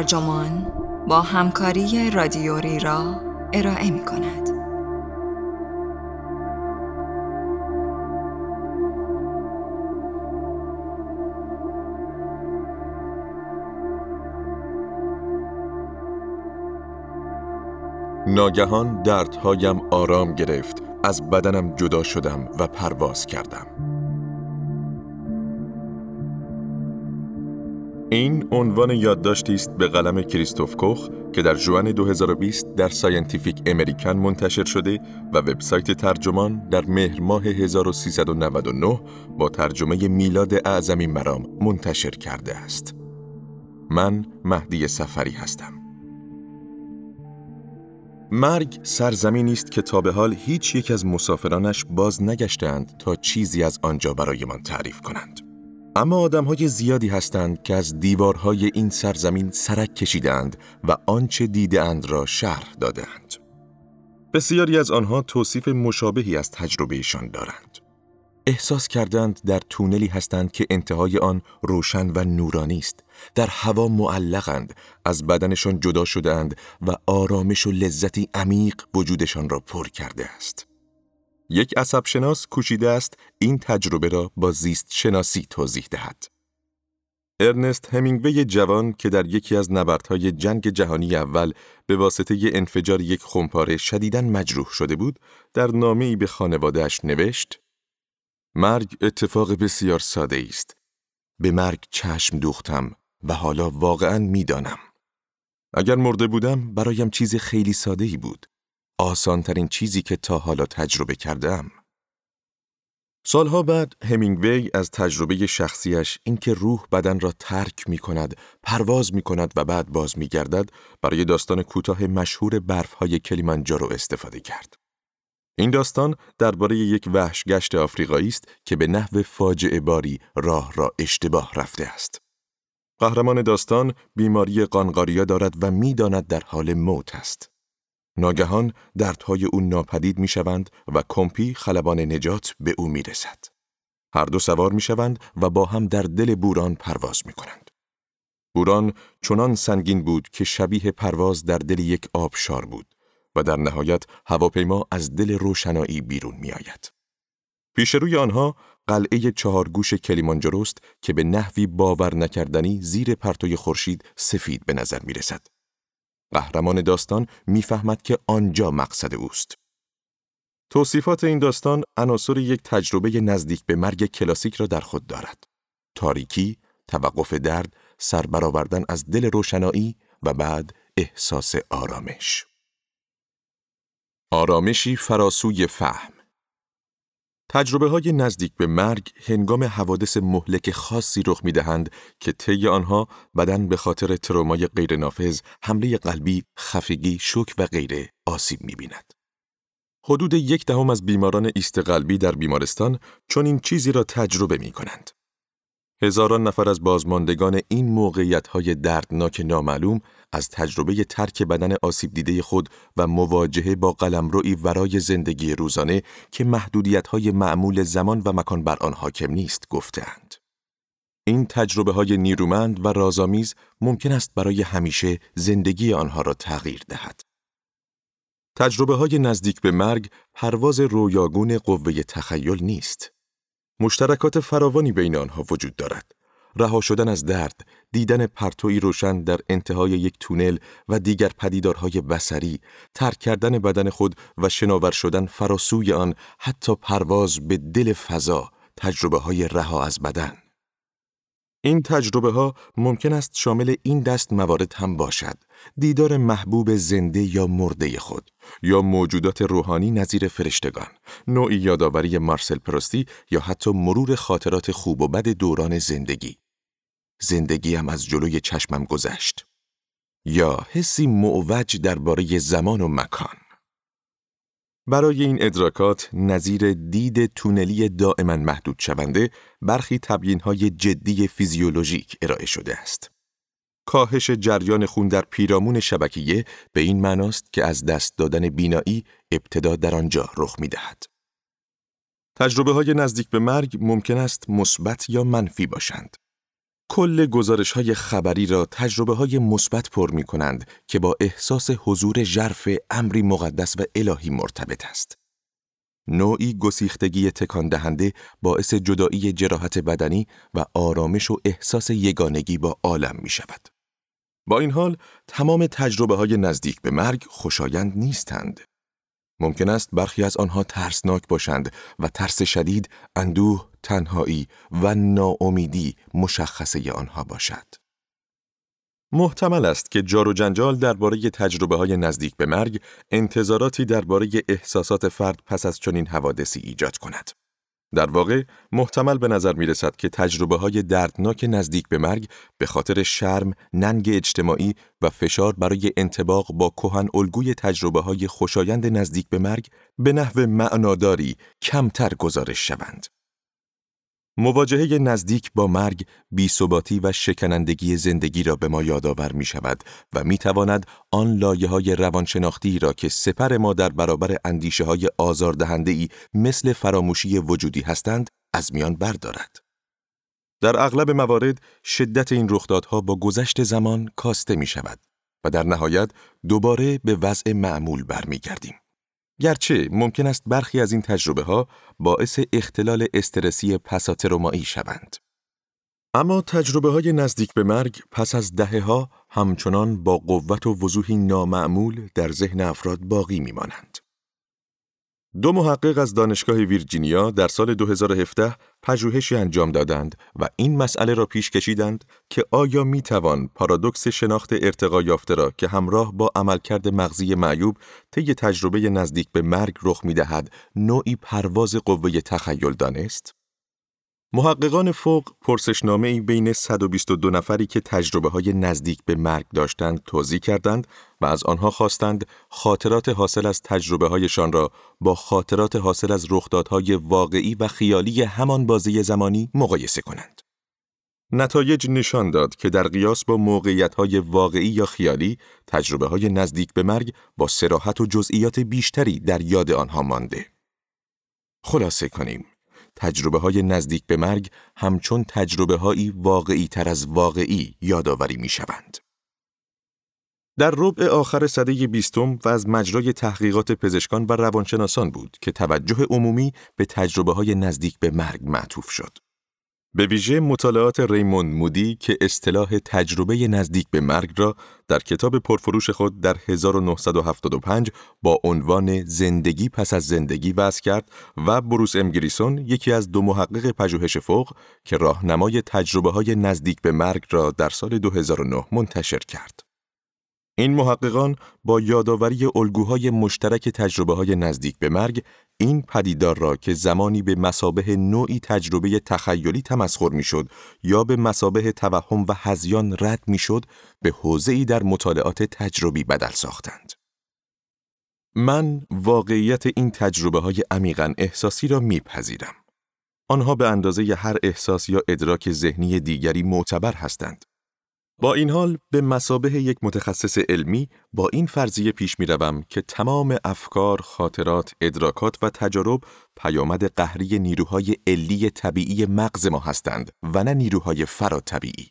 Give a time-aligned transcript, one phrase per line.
[0.00, 0.66] ترجمان
[1.08, 3.20] با همکاری رادیوری را
[3.52, 4.48] ارائه می کند.
[18.26, 23.66] ناگهان دردهایم آرام گرفت از بدنم جدا شدم و پرواز کردم
[28.12, 34.12] این عنوان یادداشتی است به قلم کریستوف کوخ که در ژوئن 2020 در Scientific American
[34.12, 35.00] منتشر شده
[35.32, 39.00] و وبسایت ترجمان در مهر ماه 1399
[39.38, 42.94] با ترجمه میلاد اعظمی مرام منتشر کرده است.
[43.90, 45.72] من مهدی سفری هستم.
[48.32, 53.62] مرگ سرزمینی است که تا به حال هیچ یک از مسافرانش باز نگشتند تا چیزی
[53.62, 55.49] از آنجا برایمان تعریف کنند.
[56.00, 62.10] اما آدم های زیادی هستند که از دیوارهای این سرزمین سرک کشیدند و آنچه دیدهاند
[62.10, 63.34] را شرح دادند.
[64.34, 67.78] بسیاری از آنها توصیف مشابهی از تجربهشان دارند.
[68.46, 73.04] احساس کردند در تونلی هستند که انتهای آن روشن و نورانی است.
[73.34, 76.56] در هوا معلقند، از بدنشان جدا شدهاند
[76.86, 80.69] و آرامش و لذتی عمیق وجودشان را پر کرده است.
[81.52, 86.24] یک عصب شناس کوشیده است این تجربه را با زیست شناسی توضیح دهد.
[87.40, 91.52] ارنست همینگوی جوان که در یکی از نبردهای جنگ جهانی اول
[91.86, 95.18] به واسطه انفجار یک خمپاره شدیداً مجروح شده بود،
[95.54, 97.60] در نامه ای به خانوادهش نوشت
[98.54, 100.76] مرگ اتفاق بسیار ساده است.
[101.38, 104.78] به مرگ چشم دوختم و حالا واقعا می‌دانم.
[105.74, 108.46] اگر مرده بودم برایم چیز خیلی ساده ای بود.
[109.00, 111.70] آسانترین چیزی که تا حالا تجربه کردم.
[113.26, 119.22] سالها بعد همینگوی از تجربه شخصیش اینکه روح بدن را ترک می کند، پرواز می
[119.22, 120.70] کند و بعد باز می گردد
[121.02, 124.74] برای داستان کوتاه مشهور برفهای کلیمانجارو استفاده کرد.
[125.58, 131.52] این داستان درباره یک وحشگشت آفریقایی است که به نحو فاجعه باری راه را اشتباه
[131.54, 132.18] رفته است.
[132.98, 137.49] قهرمان داستان بیماری قانقاریا دارد و می‌داند در حال موت است.
[138.20, 143.38] ناگهان دردهای او ناپدید می شوند و کمپی خلبان نجات به او می رسد.
[144.14, 147.70] هر دو سوار می شوند و با هم در دل بوران پرواز می کنند.
[148.54, 148.92] بوران
[149.22, 152.86] چنان سنگین بود که شبیه پرواز در دل یک آبشار بود
[153.36, 156.92] و در نهایت هواپیما از دل روشنایی بیرون می آید.
[157.76, 158.56] پیش روی آنها
[158.86, 165.12] قلعه چهارگوش کلیمانجاروست که به نحوی باور نکردنی زیر پرتوی خورشید سفید به نظر می
[165.12, 165.40] رسد.
[166.32, 169.54] قهرمان داستان می‌فهمد که آنجا مقصد اوست.
[170.70, 175.44] توصیفات این داستان عناصر یک تجربه نزدیک به مرگ کلاسیک را در خود دارد.
[175.94, 176.58] تاریکی،
[176.88, 182.46] توقف درد، سربرآوردن از دل روشنایی و بعد احساس آرامش.
[184.30, 186.12] آرامشی فراسوی فهم
[187.52, 191.90] تجربه های نزدیک به مرگ هنگام حوادث مهلک خاصی رخ می دهند
[192.20, 198.62] که طی آنها بدن به خاطر ترومای غیرنافذ، حمله قلبی، خفگی، شوک و غیره آسیب
[198.62, 199.14] می بیند.
[200.04, 204.70] حدود یک دهم از بیماران ایست قلبی در بیمارستان چون این چیزی را تجربه می
[204.70, 205.10] کنند.
[206.02, 210.00] هزاران نفر از بازماندگان این موقعیت های دردناک نامعلوم
[210.32, 216.44] از تجربه ترک بدن آسیب دیده خود و مواجهه با قلمروی ورای زندگی روزانه که
[216.44, 220.34] محدودیت های معمول زمان و مکان بر آن حاکم نیست گفتند.
[221.26, 227.20] این تجربه های نیرومند و رازآمیز ممکن است برای همیشه زندگی آنها را تغییر دهد.
[228.56, 233.12] تجربه های نزدیک به مرگ پرواز رویاگون قوه تخیل نیست.
[233.80, 236.12] مشترکات فراوانی بین آنها وجود دارد.
[236.56, 242.60] رها شدن از درد، دیدن پرتوی روشن در انتهای یک تونل و دیگر پدیدارهای بسری،
[242.94, 249.18] ترک کردن بدن خود و شناور شدن فراسوی آن حتی پرواز به دل فضا، تجربه
[249.18, 250.49] های رها از بدن.
[251.62, 255.38] این تجربه ها ممکن است شامل این دست موارد هم باشد.
[255.78, 258.30] دیدار محبوب زنده یا مرده خود
[258.62, 260.88] یا موجودات روحانی نظیر فرشتگان،
[261.26, 266.36] نوعی یادآوری مارسل پرستی یا حتی مرور خاطرات خوب و بد دوران زندگی.
[267.20, 269.46] زندگیم از جلوی چشمم گذشت.
[270.24, 273.39] یا حسی معوج درباره زمان و مکان.
[274.90, 279.30] برای این ادراکات نظیر دید تونلی دائما محدود شونده
[279.62, 283.10] برخی تبیین های جدی فیزیولوژیک ارائه شده است.
[283.86, 289.76] کاهش جریان خون در پیرامون شبکیه به این معناست که از دست دادن بینایی ابتدا
[289.76, 291.02] در آنجا رخ می دهد.
[292.36, 296.16] تجربه های نزدیک به مرگ ممکن است مثبت یا منفی باشند.
[296.92, 302.24] کل گزارش های خبری را تجربه های مثبت پر می کنند که با احساس حضور
[302.24, 305.18] ژرف امری مقدس و الهی مرتبط است.
[306.08, 313.16] نوعی گسیختگی تکان دهنده باعث جدایی جراحت بدنی و آرامش و احساس یگانگی با عالم
[313.22, 313.68] می شود.
[314.46, 314.96] با این حال
[315.28, 318.60] تمام تجربه های نزدیک به مرگ خوشایند نیستند.
[319.40, 326.92] ممکن است برخی از آنها ترسناک باشند و ترس شدید، اندوه، تنهایی و ناامیدی مشخصه
[326.92, 327.74] آنها باشد.
[329.12, 335.08] محتمل است که جار و جنجال درباره تجربه های نزدیک به مرگ انتظاراتی درباره احساسات
[335.08, 337.30] فرد پس از چنین حوادثی ایجاد کند.
[337.94, 338.42] در واقع
[338.72, 342.26] محتمل به نظر می رسد که تجربه های دردناک نزدیک به مرگ
[342.58, 348.98] به خاطر شرم، ننگ اجتماعی و فشار برای انتباق با کهن الگوی تجربه های خوشایند
[348.98, 349.66] نزدیک به مرگ
[349.98, 353.06] به نحو معناداری کمتر گزارش شوند.
[354.40, 359.84] مواجهه نزدیک با مرگ بیثباتی و شکنندگی زندگی را به ما یادآور می شود
[360.14, 365.08] و می تواند آن لایه های روانشناختی را که سپر ما در برابر اندیشه های
[365.18, 369.56] آزاردهنده ای مثل فراموشی وجودی هستند از میان بردارد.
[370.60, 374.98] در اغلب موارد شدت این رخدادها با گذشت زمان کاسته می شود
[375.44, 376.10] و در نهایت
[376.48, 378.74] دوباره به وضع معمول برمیگردیم.
[379.40, 385.16] گرچه ممکن است برخی از این تجربه ها باعث اختلال استرسی پساترومایی شوند.
[386.14, 391.16] اما تجربه های نزدیک به مرگ پس از دهه ها همچنان با قوت و وضوحی
[391.16, 393.98] نامعمول در ذهن افراد باقی میمانند.
[395.42, 401.26] دو محقق از دانشگاه ویرجینیا در سال 2017 پژوهشی انجام دادند و این مسئله را
[401.26, 406.88] پیش کشیدند که آیا می توان پارادوکس شناخت ارتقا یافته را که همراه با عملکرد
[406.88, 407.76] مغزی معیوب
[408.10, 413.39] طی تجربه نزدیک به مرگ رخ می دهد نوعی پرواز قوه تخیل دانست؟
[414.32, 420.38] محققان فوق پرسشنامه ای بین 122 نفری که تجربه های نزدیک به مرگ داشتند توضیح
[420.38, 420.86] کردند
[421.20, 426.94] و از آنها خواستند خاطرات حاصل از تجربه هایشان را با خاطرات حاصل از رخدادهای
[426.94, 430.40] واقعی و خیالی همان بازی زمانی مقایسه کنند.
[431.32, 436.74] نتایج نشان داد که در قیاس با موقعیت های واقعی یا خیالی تجربه های نزدیک
[436.74, 440.46] به مرگ با سراحت و جزئیات بیشتری در یاد آنها مانده.
[441.64, 442.44] خلاصه کنیم.
[443.00, 448.96] تجربه های نزدیک به مرگ همچون تجربه هایی واقعی تر از واقعی یادآوری می شوند.
[450.58, 456.06] در ربع آخر سده بیستم و از مجرای تحقیقات پزشکان و روانشناسان بود که توجه
[456.10, 459.18] عمومی به تجربه های نزدیک به مرگ معطوف شد.
[459.94, 464.56] به ویژه مطالعات ریموند مودی که اصطلاح تجربه نزدیک به مرگ را
[464.88, 467.90] در کتاب پرفروش خود در 1975
[468.22, 471.10] با عنوان زندگی پس از زندگی وضع کرد
[471.46, 474.52] و بروس امگریسون یکی از دو محقق پژوهش فوق
[474.84, 479.60] که راهنمای تجربه های نزدیک به مرگ را در سال 2009 منتشر کرد.
[480.58, 485.22] این محققان با یادآوری الگوهای مشترک تجربه های نزدیک به مرگ
[485.60, 490.48] این پدیدار را که زمانی به مسابه نوعی تجربه تخیلی تمسخر می‌شد
[490.82, 493.64] یا به مسابه توهم و هزیان رد می‌شد
[494.02, 496.92] به حوزه ای در مطالعات تجربی بدل ساختند.
[498.34, 502.54] من واقعیت این تجربه های عمیقا احساسی را میپذیرم.
[503.28, 507.44] آنها به اندازه هر احساس یا ادراک ذهنی دیگری معتبر هستند.
[508.22, 512.82] با این حال به مسابه یک متخصص علمی با این فرضیه پیش می روم که
[512.82, 516.00] تمام افکار، خاطرات، ادراکات و تجارب
[516.36, 521.06] پیامد قهری نیروهای علی طبیعی مغز ما هستند و نه نیروهای
[521.46, 521.90] طبیعی.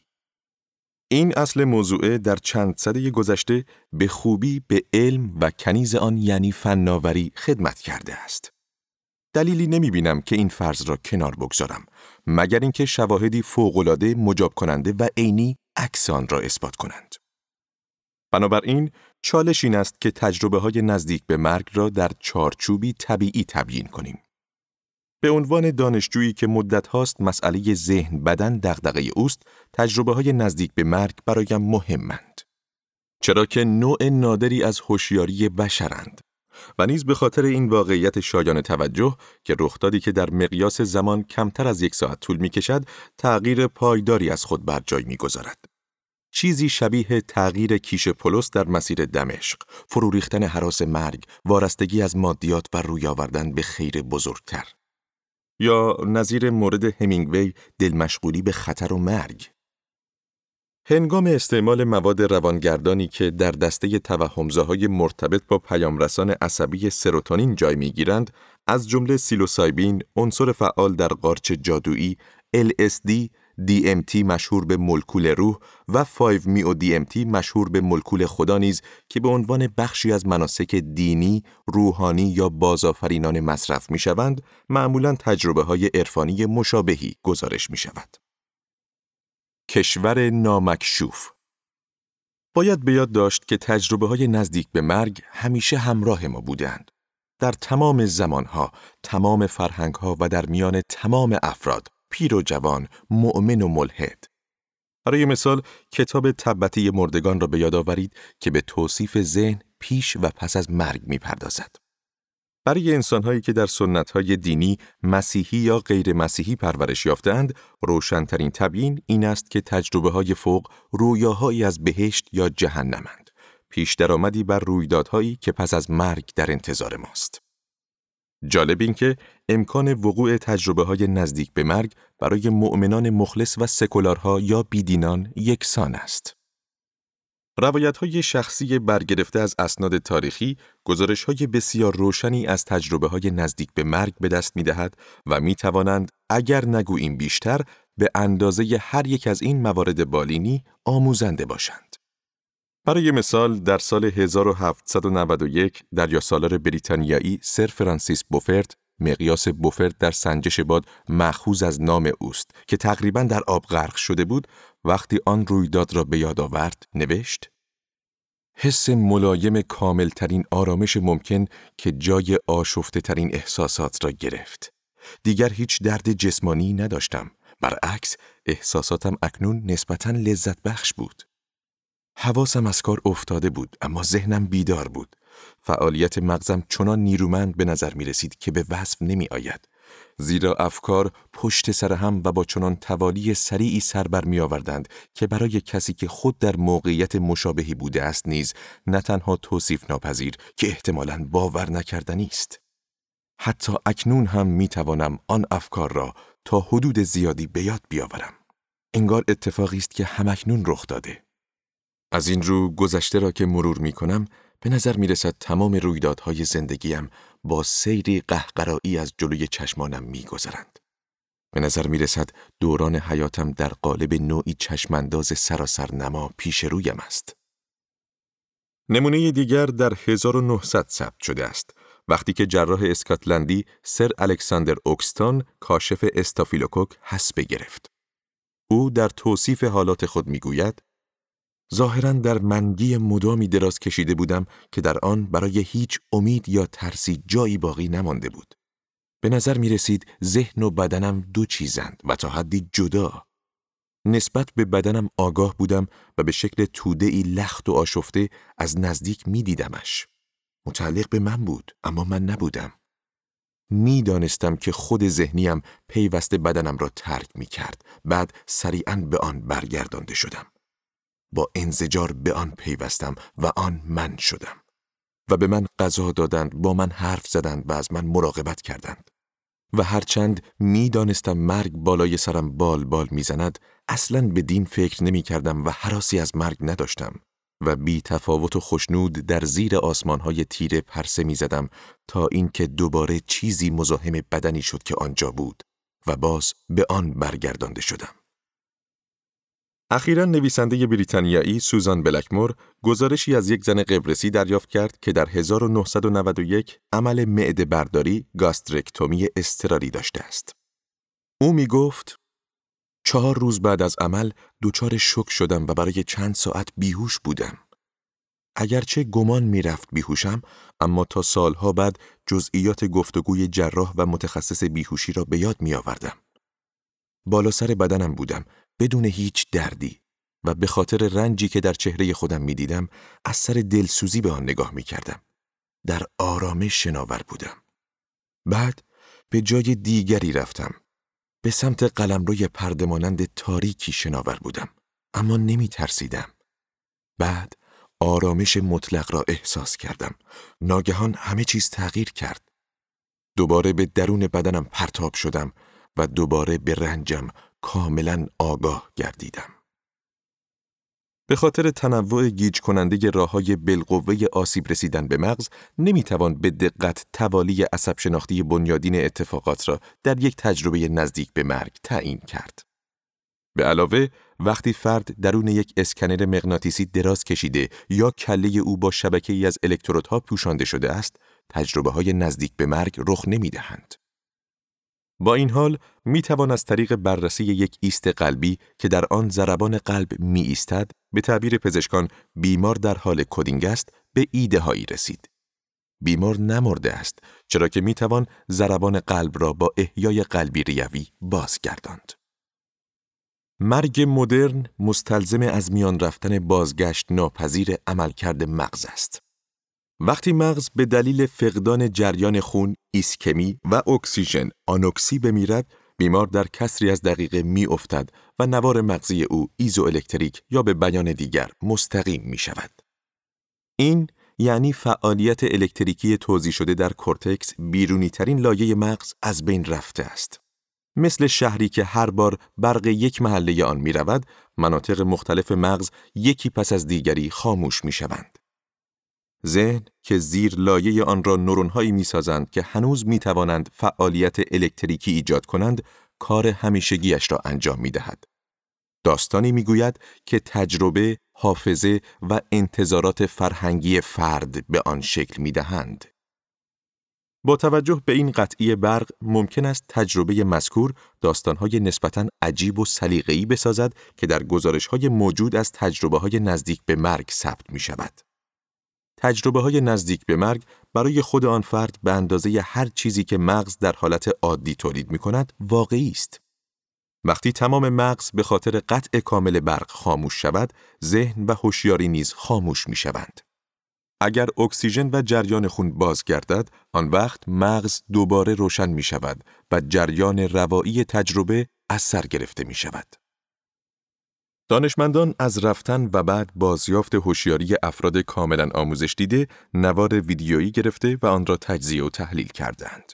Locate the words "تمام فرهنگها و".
99.04-100.30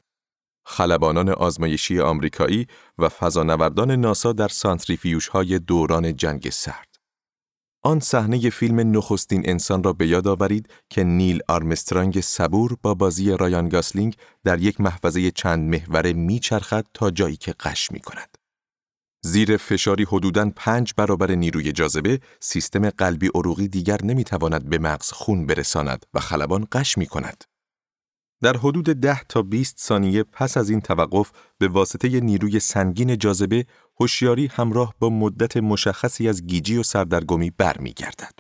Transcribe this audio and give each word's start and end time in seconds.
خلبانان 0.65 1.29
آزمایشی 1.29 1.99
آمریکایی 1.99 2.67
و 2.97 3.09
فضانوردان 3.09 3.91
ناسا 3.91 4.33
در 4.33 4.47
سانتریفیوژ 4.47 5.27
های 5.27 5.59
دوران 5.59 6.15
جنگ 6.15 6.49
سرد. 6.49 6.95
آن 7.83 7.99
صحنه 7.99 8.49
فیلم 8.49 8.97
نخستین 8.97 9.49
انسان 9.49 9.83
را 9.83 9.93
به 9.93 10.07
یاد 10.07 10.27
آورید 10.27 10.69
که 10.89 11.03
نیل 11.03 11.39
آرمسترانگ 11.47 12.21
صبور 12.21 12.77
با 12.81 12.93
بازی 12.93 13.31
رایان 13.31 13.69
گاسلینگ 13.69 14.15
در 14.43 14.61
یک 14.61 14.81
محفظه 14.81 15.31
چند 15.31 15.69
محوره 15.69 16.13
میچرخد 16.13 16.85
تا 16.93 17.11
جایی 17.11 17.37
که 17.37 17.53
قش 17.59 17.91
می 17.91 17.99
کند. 17.99 18.44
زیر 19.25 19.57
فشاری 19.57 20.03
حدوداً 20.03 20.51
پنج 20.55 20.93
برابر 20.97 21.31
نیروی 21.31 21.71
جاذبه، 21.71 22.19
سیستم 22.39 22.89
قلبی 22.89 23.29
عروقی 23.35 23.67
دیگر 23.67 23.97
نمی‌تواند 24.03 24.69
به 24.69 24.77
مغز 24.77 25.11
خون 25.11 25.45
برساند 25.45 26.05
و 26.13 26.19
خلبان 26.19 26.67
قش 26.71 26.97
می 26.97 27.05
کند. 27.05 27.43
در 28.41 28.57
حدود 28.57 28.85
10 28.85 29.23
تا 29.23 29.41
20 29.41 29.79
ثانیه 29.79 30.23
پس 30.23 30.57
از 30.57 30.69
این 30.69 30.81
توقف 30.81 31.31
به 31.57 31.67
واسطه 31.67 32.19
نیروی 32.19 32.59
سنگین 32.59 33.17
جاذبه 33.17 33.65
هوشیاری 33.99 34.47
همراه 34.47 34.95
با 34.99 35.09
مدت 35.09 35.57
مشخصی 35.57 36.29
از 36.29 36.45
گیجی 36.45 36.77
و 36.77 36.83
سردرگمی 36.83 37.51
برمیگردد. 37.57 38.39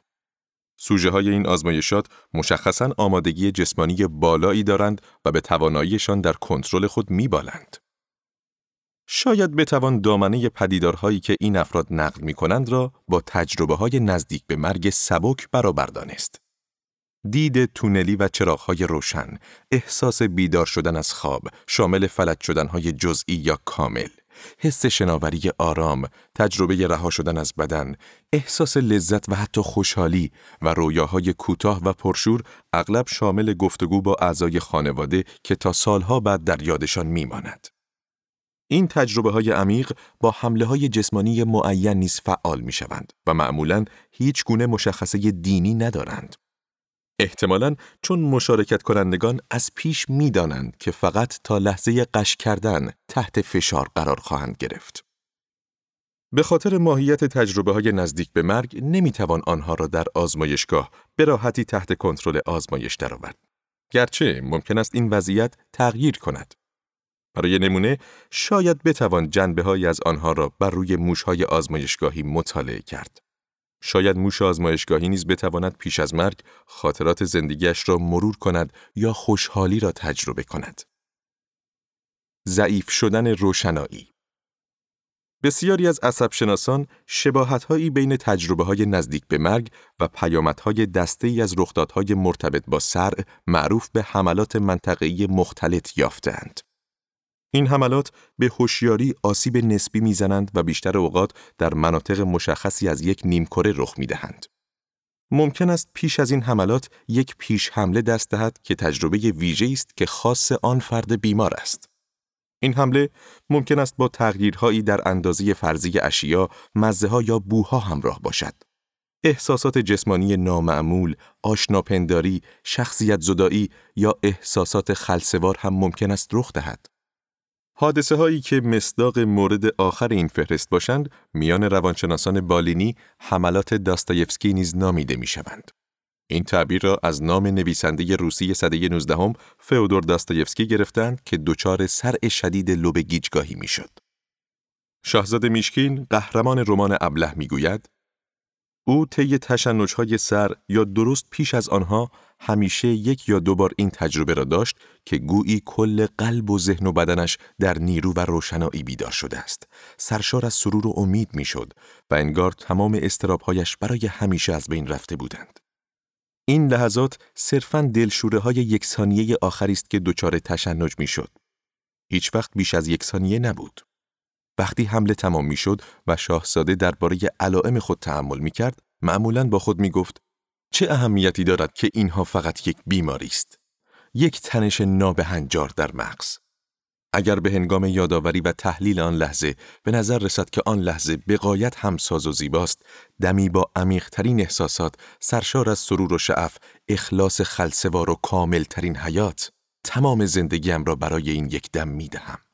سوژه 0.77 1.09
های 1.09 1.29
این 1.29 1.47
آزمایشات 1.47 2.07
مشخصاً 2.33 2.93
آمادگی 2.97 3.51
جسمانی 3.51 4.07
بالایی 4.07 4.63
دارند 4.63 5.01
و 5.25 5.31
به 5.31 5.41
تواناییشان 5.41 6.21
در 6.21 6.33
کنترل 6.33 6.87
خود 6.87 7.09
میبالند. 7.09 7.84
شاید 9.07 9.55
بتوان 9.55 10.01
دامنه 10.01 10.49
پدیدارهایی 10.49 11.19
که 11.19 11.35
این 11.39 11.57
افراد 11.57 11.87
نقل 11.91 12.21
می 12.21 12.33
کنند 12.33 12.69
را 12.69 12.93
با 13.07 13.21
تجربه 13.21 13.75
های 13.75 13.99
نزدیک 13.99 14.43
به 14.47 14.55
مرگ 14.55 14.89
سبک 14.89 15.47
برابر 15.51 15.85
دانست. 15.85 16.41
دید 17.29 17.65
تونلی 17.65 18.15
و 18.15 18.27
چراغهای 18.27 18.77
روشن، 18.77 19.37
احساس 19.71 20.21
بیدار 20.21 20.65
شدن 20.65 20.95
از 20.95 21.13
خواب، 21.13 21.41
شامل 21.67 22.07
فلج 22.07 22.41
شدنهای 22.41 22.91
جزئی 22.91 23.35
یا 23.35 23.59
کامل، 23.65 24.09
حس 24.57 24.85
شناوری 24.85 25.51
آرام، 25.57 26.07
تجربه 26.35 26.87
رها 26.87 27.09
شدن 27.09 27.37
از 27.37 27.53
بدن، 27.57 27.95
احساس 28.33 28.77
لذت 28.77 29.29
و 29.29 29.35
حتی 29.35 29.61
خوشحالی 29.61 30.31
و 30.61 30.73
رویاهای 30.73 31.33
کوتاه 31.33 31.81
و 31.83 31.93
پرشور 31.93 32.41
اغلب 32.73 33.07
شامل 33.07 33.53
گفتگو 33.53 34.01
با 34.01 34.15
اعضای 34.21 34.59
خانواده 34.59 35.23
که 35.43 35.55
تا 35.55 35.73
سالها 35.73 36.19
بعد 36.19 36.43
در 36.43 36.61
یادشان 36.61 37.07
میماند. 37.07 37.74
این 38.67 38.87
تجربه 38.87 39.31
های 39.31 39.51
عمیق 39.51 39.91
با 40.19 40.31
حمله 40.31 40.65
های 40.65 40.89
جسمانی 40.89 41.43
معین 41.43 41.97
نیز 41.97 42.21
فعال 42.21 42.61
می 42.61 42.71
شوند 42.71 43.13
و 43.27 43.33
معمولا 43.33 43.85
هیچ 44.11 44.43
گونه 44.43 44.65
مشخصه 44.65 45.31
دینی 45.31 45.73
ندارند. 45.73 46.35
احتمالاً 47.19 47.75
چون 48.01 48.19
مشارکت 48.19 48.83
کنندگان 48.83 49.39
از 49.51 49.71
پیش 49.75 50.09
می 50.09 50.31
دانند 50.31 50.77
که 50.77 50.91
فقط 50.91 51.39
تا 51.43 51.57
لحظه 51.57 52.05
قش 52.13 52.35
کردن 52.35 52.91
تحت 53.07 53.41
فشار 53.41 53.89
قرار 53.95 54.19
خواهند 54.19 54.55
گرفت. 54.59 55.05
به 56.33 56.43
خاطر 56.43 56.77
ماهیت 56.77 57.25
تجربه 57.25 57.73
های 57.73 57.91
نزدیک 57.91 58.31
به 58.33 58.41
مرگ 58.41 58.79
نمی 58.83 59.11
توان 59.11 59.41
آنها 59.47 59.73
را 59.73 59.87
در 59.87 60.05
آزمایشگاه 60.15 60.91
به 61.15 61.25
راحتی 61.25 61.65
تحت 61.65 61.97
کنترل 61.97 62.39
آزمایش 62.45 62.95
درآورد. 62.95 63.37
گرچه 63.91 64.41
ممکن 64.43 64.77
است 64.77 64.95
این 64.95 65.09
وضعیت 65.09 65.55
تغییر 65.73 66.17
کند. 66.17 66.53
برای 67.35 67.59
نمونه 67.59 67.97
شاید 68.31 68.83
بتوان 68.83 69.29
جنبه 69.29 69.87
از 69.89 69.99
آنها 70.05 70.31
را 70.31 70.53
بر 70.59 70.69
روی 70.69 70.95
موشهای 70.95 71.43
آزمایشگاهی 71.43 72.23
مطالعه 72.23 72.79
کرد. 72.79 73.19
شاید 73.81 74.17
موش 74.17 74.41
آزمایشگاهی 74.41 75.09
نیز 75.09 75.27
بتواند 75.27 75.77
پیش 75.77 75.99
از 75.99 76.13
مرگ 76.13 76.39
خاطرات 76.65 77.23
زندگیش 77.23 77.89
را 77.89 77.97
مرور 77.97 78.35
کند 78.35 78.73
یا 78.95 79.13
خوشحالی 79.13 79.79
را 79.79 79.91
تجربه 79.91 80.43
کند. 80.43 80.81
ضعیف 82.47 82.91
شدن 82.91 83.27
روشنایی 83.27 84.15
بسیاری 85.43 85.87
از 85.87 85.99
عصبشناسان 85.99 86.87
شباهتهایی 87.07 87.89
بین 87.89 88.17
تجربه 88.17 88.63
های 88.63 88.85
نزدیک 88.85 89.23
به 89.27 89.37
مرگ 89.37 89.67
و 89.99 90.07
پیامدهای 90.07 90.85
دسته 90.85 91.27
ای 91.27 91.41
از 91.41 91.55
رخدادهای 91.57 92.13
مرتبط 92.13 92.63
با 92.67 92.79
سر 92.79 93.13
معروف 93.47 93.89
به 93.89 94.01
حملات 94.01 94.55
منطقه‌ای 94.55 95.27
مختلط 95.29 95.97
یافتهاند. 95.97 96.59
این 97.55 97.67
حملات 97.67 98.11
به 98.37 98.49
هوشیاری 98.59 99.13
آسیب 99.23 99.57
نسبی 99.57 99.99
می‌زنند 99.99 100.51
و 100.53 100.63
بیشتر 100.63 100.97
اوقات 100.97 101.31
در 101.57 101.73
مناطق 101.73 102.21
مشخصی 102.21 102.87
از 102.87 103.01
یک 103.01 103.21
نیمکره 103.25 103.73
رخ 103.75 103.93
می‌دهند. 103.97 104.45
ممکن 105.31 105.69
است 105.69 105.89
پیش 105.93 106.19
از 106.19 106.31
این 106.31 106.41
حملات 106.41 106.89
یک 107.07 107.35
پیش 107.37 107.69
حمله 107.69 108.01
دست 108.01 108.29
دهد 108.29 108.59
که 108.63 108.75
تجربه 108.75 109.17
ویژه 109.17 109.69
است 109.71 109.97
که 109.97 110.05
خاص 110.05 110.51
آن 110.51 110.79
فرد 110.79 111.21
بیمار 111.21 111.53
است. 111.53 111.89
این 112.61 112.73
حمله 112.73 113.09
ممکن 113.49 113.79
است 113.79 113.97
با 113.97 114.07
تغییرهایی 114.07 114.81
در 114.81 115.07
اندازه 115.09 115.53
فرضی 115.53 115.99
اشیا، 115.99 116.49
مزه 116.75 117.07
ها 117.07 117.21
یا 117.21 117.39
بوها 117.39 117.79
همراه 117.79 118.19
باشد. 118.21 118.53
احساسات 119.23 119.77
جسمانی 119.77 120.37
نامعمول، 120.37 121.15
آشناپنداری، 121.43 122.41
شخصیت 122.63 123.21
زدایی 123.21 123.69
یا 123.95 124.15
احساسات 124.23 124.93
خلسوار 124.93 125.55
هم 125.59 125.73
ممکن 125.73 126.11
است 126.11 126.29
رخ 126.33 126.51
دهد. 126.51 126.94
حادثه 127.77 128.15
هایی 128.15 128.41
که 128.41 128.61
مصداق 128.61 129.19
مورد 129.19 129.81
آخر 129.81 130.07
این 130.07 130.27
فهرست 130.27 130.69
باشند 130.69 131.09
میان 131.33 131.63
روانشناسان 131.63 132.47
بالینی 132.47 132.95
حملات 133.19 133.73
داستایفسکی 133.73 134.53
نیز 134.53 134.75
نامیده 134.77 135.15
می 135.15 135.27
شوند. 135.27 135.71
این 136.29 136.43
تعبیر 136.43 136.81
را 136.81 136.99
از 137.03 137.23
نام 137.23 137.47
نویسنده 137.47 138.15
روسی 138.15 138.53
سده 138.53 138.89
19 138.89 139.15
هم 139.15 139.33
فئودور 139.59 140.01
داستایفسکی 140.01 140.67
گرفتند 140.67 141.23
که 141.23 141.37
دچار 141.37 141.87
سرع 141.87 142.27
شدید 142.27 142.71
لب 142.71 142.97
گیجگاهی 142.97 143.55
می‌شد. 143.55 143.89
شاهزاده 145.05 145.49
میشکین 145.49 146.07
قهرمان 146.09 146.65
رمان 146.67 146.97
ابله 147.01 147.33
می‌گوید 147.35 147.89
او 148.87 149.05
طی 149.05 149.37
تشنجهای 149.37 150.17
سر 150.17 150.55
یا 150.69 150.83
درست 150.83 151.25
پیش 151.29 151.53
از 151.53 151.69
آنها 151.69 152.11
همیشه 152.39 152.87
یک 152.87 153.29
یا 153.29 153.39
دو 153.39 153.55
بار 153.55 153.71
این 153.77 153.89
تجربه 153.89 154.33
را 154.33 154.43
داشت 154.43 154.77
که 155.05 155.17
گویی 155.17 155.61
کل 155.65 156.07
قلب 156.17 156.49
و 156.49 156.59
ذهن 156.59 156.87
و 156.87 156.91
بدنش 156.91 157.37
در 157.59 157.79
نیرو 157.79 158.13
و 158.13 158.19
روشنایی 158.19 158.83
بیدار 158.83 159.11
شده 159.11 159.39
است. 159.39 159.67
سرشار 159.97 160.45
از 160.45 160.53
سرور 160.53 160.87
و 160.87 160.93
امید 160.97 161.29
می‌شد 161.33 161.73
و 162.11 162.15
انگار 162.15 162.51
تمام 162.51 162.99
استرابهایش 163.01 163.77
برای 163.77 164.07
همیشه 164.07 164.53
از 164.53 164.67
بین 164.67 164.87
رفته 164.87 165.15
بودند. 165.15 165.59
این 166.47 166.67
لحظات 166.67 167.17
صرفاً 167.35 167.81
دلشوره 167.81 168.39
های 168.39 168.55
یک 168.55 168.85
ثانیه 168.85 169.37
آخری 169.41 169.73
است 169.73 169.89
که 169.89 169.99
دچار 169.99 170.39
تشنج 170.39 170.93
می‌شد. 170.97 171.29
هیچ 172.11 172.35
وقت 172.35 172.51
بیش 172.55 172.73
از 172.73 172.87
یک 172.87 173.03
ثانیه 173.03 173.39
نبود. 173.39 173.81
وقتی 174.57 174.83
حمله 174.83 175.13
تمام 175.13 175.45
می‌شد 175.45 175.81
و 176.07 176.15
شاهزاده 176.15 176.75
درباره 176.75 177.17
علائم 177.39 177.79
خود 177.79 177.99
تحمل 177.99 178.39
می 178.39 178.51
کرد، 178.51 178.79
معمولاً 179.01 179.43
با 179.43 179.59
خود 179.59 179.79
می 179.79 179.89
گفت 179.89 180.21
چه 180.71 180.91
اهمیتی 180.91 181.43
دارد 181.43 181.73
که 181.73 181.89
اینها 181.93 182.23
فقط 182.23 182.67
یک 182.67 182.77
بیماری 182.87 183.27
است؟ 183.27 183.59
یک 184.13 184.41
تنش 184.41 184.81
نابهنجار 184.81 185.71
در 185.75 185.91
مغز. 185.93 186.37
اگر 187.13 187.39
به 187.39 187.51
هنگام 187.51 187.85
یادآوری 187.85 188.41
و 188.41 188.51
تحلیل 188.51 188.99
آن 188.99 189.15
لحظه 189.15 189.55
به 189.83 189.91
نظر 189.91 190.17
رسد 190.17 190.49
که 190.49 190.61
آن 190.65 190.79
لحظه 190.79 191.17
بقایت 191.17 191.77
همساز 191.77 192.27
و 192.27 192.31
زیباست، 192.31 192.81
دمی 193.21 193.49
با 193.49 193.71
عمیقترین 193.75 194.39
احساسات، 194.39 194.95
سرشار 195.19 195.69
از 195.69 195.79
سرور 195.79 196.13
و 196.13 196.17
شعف، 196.17 196.57
اخلاص 196.87 197.41
خلصوار 197.41 198.09
و 198.09 198.15
کاملترین 198.15 198.97
حیات، 198.97 199.51
تمام 199.83 200.25
زندگیم 200.25 200.83
را 200.83 200.95
برای 200.95 201.31
این 201.31 201.45
یک 201.45 201.71
دم 201.71 201.87
می 201.87 202.07
دهم. 202.07 202.44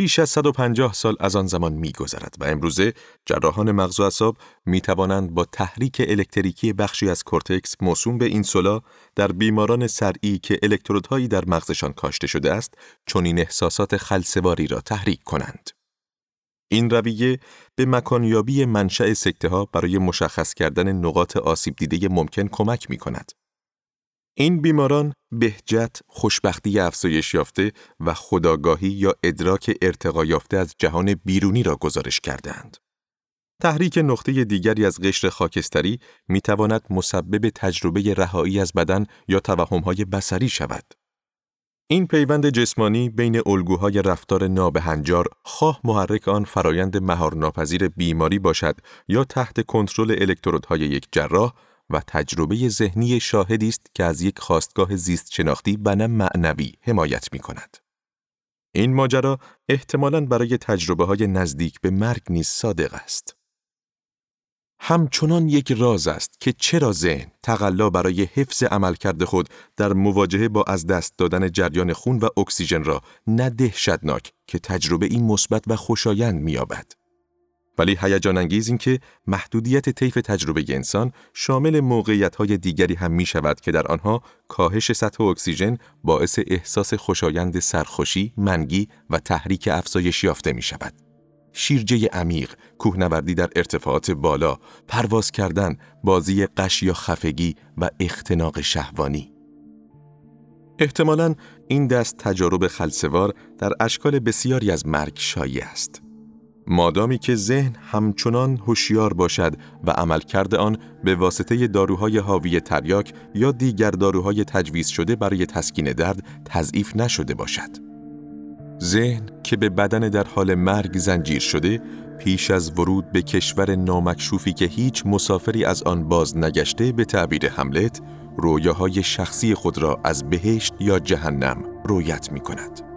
بیش 0.00 0.18
از 0.18 0.30
150 0.30 0.92
سال 0.92 1.16
از 1.20 1.36
آن 1.36 1.46
زمان 1.46 1.72
می 1.72 1.92
گذرد 1.92 2.34
و 2.40 2.44
امروزه 2.44 2.92
جراحان 3.26 3.72
مغز 3.72 4.00
و 4.00 4.02
اعصاب 4.02 4.36
می 4.66 4.80
توانند 4.80 5.34
با 5.34 5.44
تحریک 5.44 6.02
الکتریکی 6.08 6.72
بخشی 6.72 7.10
از 7.10 7.24
کورتکس 7.24 7.76
موسوم 7.80 8.18
به 8.18 8.24
این 8.24 8.42
سولا 8.42 8.80
در 9.16 9.32
بیماران 9.32 9.86
سرعی 9.86 10.38
که 10.38 10.58
الکترودهایی 10.62 11.28
در 11.28 11.44
مغزشان 11.46 11.92
کاشته 11.92 12.26
شده 12.26 12.52
است 12.52 12.74
چون 13.06 13.26
این 13.26 13.38
احساسات 13.38 13.96
خلسواری 13.96 14.66
را 14.66 14.80
تحریک 14.80 15.22
کنند. 15.22 15.70
این 16.70 16.90
رویه 16.90 17.38
به 17.76 17.86
مکانیابی 17.86 18.64
منشأ 18.64 19.14
سکته 19.14 19.48
ها 19.48 19.64
برای 19.64 19.98
مشخص 19.98 20.54
کردن 20.54 20.92
نقاط 20.92 21.36
آسیب 21.36 21.76
دیده 21.76 22.08
ممکن 22.08 22.48
کمک 22.48 22.90
می 22.90 22.96
کند. 22.96 23.32
این 24.40 24.60
بیماران 24.60 25.12
بهجت، 25.32 26.00
خوشبختی 26.06 26.80
افزایش 26.80 27.34
یافته 27.34 27.72
و 28.00 28.14
خداگاهی 28.14 28.88
یا 28.88 29.14
ادراک 29.24 29.76
ارتقا 29.82 30.24
یافته 30.24 30.56
از 30.56 30.74
جهان 30.78 31.14
بیرونی 31.24 31.62
را 31.62 31.76
گزارش 31.76 32.20
کردند. 32.20 32.76
تحریک 33.62 33.98
نقطه 33.98 34.44
دیگری 34.44 34.86
از 34.86 35.00
قشر 35.00 35.28
خاکستری 35.28 35.98
می 36.28 36.40
تواند 36.40 36.82
مسبب 36.90 37.48
تجربه 37.54 38.14
رهایی 38.14 38.60
از 38.60 38.72
بدن 38.72 39.06
یا 39.28 39.40
توهمهای 39.40 40.04
بسری 40.04 40.48
شود. 40.48 40.84
این 41.90 42.06
پیوند 42.06 42.48
جسمانی 42.48 43.08
بین 43.08 43.42
الگوهای 43.46 44.02
رفتار 44.02 44.48
نابهنجار 44.48 45.26
خواه 45.44 45.80
محرک 45.84 46.28
آن 46.28 46.44
فرایند 46.44 47.02
مهارناپذیر 47.02 47.88
بیماری 47.88 48.38
باشد 48.38 48.76
یا 49.08 49.24
تحت 49.24 49.66
کنترل 49.66 50.16
الکترودهای 50.18 50.80
یک 50.80 51.06
جراح 51.12 51.52
و 51.90 52.00
تجربه 52.06 52.68
ذهنی 52.68 53.20
شاهدی 53.20 53.68
است 53.68 53.86
که 53.94 54.04
از 54.04 54.22
یک 54.22 54.38
خواستگاه 54.38 54.96
زیست 54.96 55.32
شناختی 55.32 55.78
و 55.84 55.94
نه 55.94 56.06
معنوی 56.06 56.72
حمایت 56.80 57.32
می 57.32 57.38
کند. 57.38 57.76
این 58.74 58.94
ماجرا 58.94 59.38
احتمالاً 59.68 60.20
برای 60.20 60.58
تجربه 60.58 61.04
های 61.04 61.26
نزدیک 61.26 61.80
به 61.80 61.90
مرگ 61.90 62.22
نیز 62.30 62.46
صادق 62.46 62.94
است. 62.94 63.36
همچنان 64.82 65.48
یک 65.48 65.72
راز 65.72 66.08
است 66.08 66.40
که 66.40 66.52
چرا 66.52 66.92
ذهن 66.92 67.30
تقلا 67.42 67.90
برای 67.90 68.22
حفظ 68.22 68.62
عملکرد 68.62 69.24
خود 69.24 69.48
در 69.76 69.92
مواجهه 69.92 70.48
با 70.48 70.62
از 70.62 70.86
دست 70.86 71.18
دادن 71.18 71.50
جریان 71.50 71.92
خون 71.92 72.18
و 72.18 72.28
اکسیژن 72.36 72.84
را 72.84 73.00
نه 73.26 73.50
دهشتناک 73.50 74.32
که 74.46 74.58
تجربه 74.58 75.06
این 75.06 75.24
مثبت 75.24 75.64
و 75.66 75.76
خوشایند 75.76 76.40
می‌یابد. 76.42 76.99
ولی 77.80 77.98
هیجان 78.00 78.38
انگیز 78.38 78.68
این 78.68 78.78
که 78.78 79.00
محدودیت 79.26 79.88
طیف 79.90 80.14
تجربه 80.14 80.64
انسان 80.68 81.12
شامل 81.34 81.80
موقعیت 81.80 82.36
های 82.36 82.56
دیگری 82.58 82.94
هم 82.94 83.12
می 83.12 83.26
شود 83.26 83.60
که 83.60 83.72
در 83.72 83.86
آنها 83.86 84.22
کاهش 84.48 84.92
سطح 84.92 85.24
اکسیژن 85.24 85.76
باعث 86.04 86.38
احساس 86.46 86.94
خوشایند 86.94 87.58
سرخوشی، 87.58 88.32
منگی 88.36 88.88
و 89.10 89.18
تحریک 89.18 89.68
افزایش 89.72 90.24
یافته 90.24 90.52
می 90.52 90.62
شود. 90.62 90.94
شیرجه 91.52 92.08
عمیق، 92.12 92.54
کوهنوردی 92.78 93.34
در 93.34 93.48
ارتفاعات 93.56 94.10
بالا، 94.10 94.56
پرواز 94.88 95.30
کردن، 95.30 95.76
بازی 96.04 96.46
قش 96.46 96.82
یا 96.82 96.94
خفگی 96.94 97.54
و 97.78 97.90
اختناق 98.00 98.60
شهوانی. 98.60 99.32
احتمالاً 100.78 101.34
این 101.68 101.86
دست 101.86 102.16
تجارب 102.16 102.66
خلصوار 102.66 103.34
در 103.58 103.72
اشکال 103.80 104.18
بسیاری 104.18 104.70
از 104.70 104.86
مرگ 104.86 105.12
شایع 105.16 105.64
است. 105.64 106.09
مادامی 106.70 107.18
که 107.18 107.34
ذهن 107.34 107.72
همچنان 107.90 108.56
هوشیار 108.56 109.14
باشد 109.14 109.54
و 109.84 109.90
عملکرد 109.90 110.54
آن 110.54 110.76
به 111.04 111.14
واسطه 111.14 111.66
داروهای 111.66 112.18
حاوی 112.18 112.60
تریاک 112.60 113.12
یا 113.34 113.52
دیگر 113.52 113.90
داروهای 113.90 114.44
تجویز 114.44 114.88
شده 114.88 115.16
برای 115.16 115.46
تسکین 115.46 115.92
درد 115.92 116.24
تضعیف 116.44 116.96
نشده 116.96 117.34
باشد. 117.34 117.90
ذهن 118.82 119.26
که 119.42 119.56
به 119.56 119.68
بدن 119.68 120.00
در 120.00 120.24
حال 120.24 120.54
مرگ 120.54 120.98
زنجیر 120.98 121.40
شده 121.40 121.82
پیش 122.18 122.50
از 122.50 122.78
ورود 122.78 123.12
به 123.12 123.22
کشور 123.22 123.76
نامکشوفی 123.76 124.52
که 124.52 124.64
هیچ 124.64 125.06
مسافری 125.06 125.64
از 125.64 125.82
آن 125.82 126.08
باز 126.08 126.36
نگشته 126.36 126.92
به 126.92 127.04
تعبیر 127.04 127.48
حملت 127.48 128.00
رویاهای 128.36 129.02
شخصی 129.02 129.54
خود 129.54 129.78
را 129.78 130.00
از 130.04 130.30
بهشت 130.30 130.74
یا 130.80 130.98
جهنم 130.98 131.64
رویت 131.84 132.32
می 132.32 132.40
کند. 132.40 132.89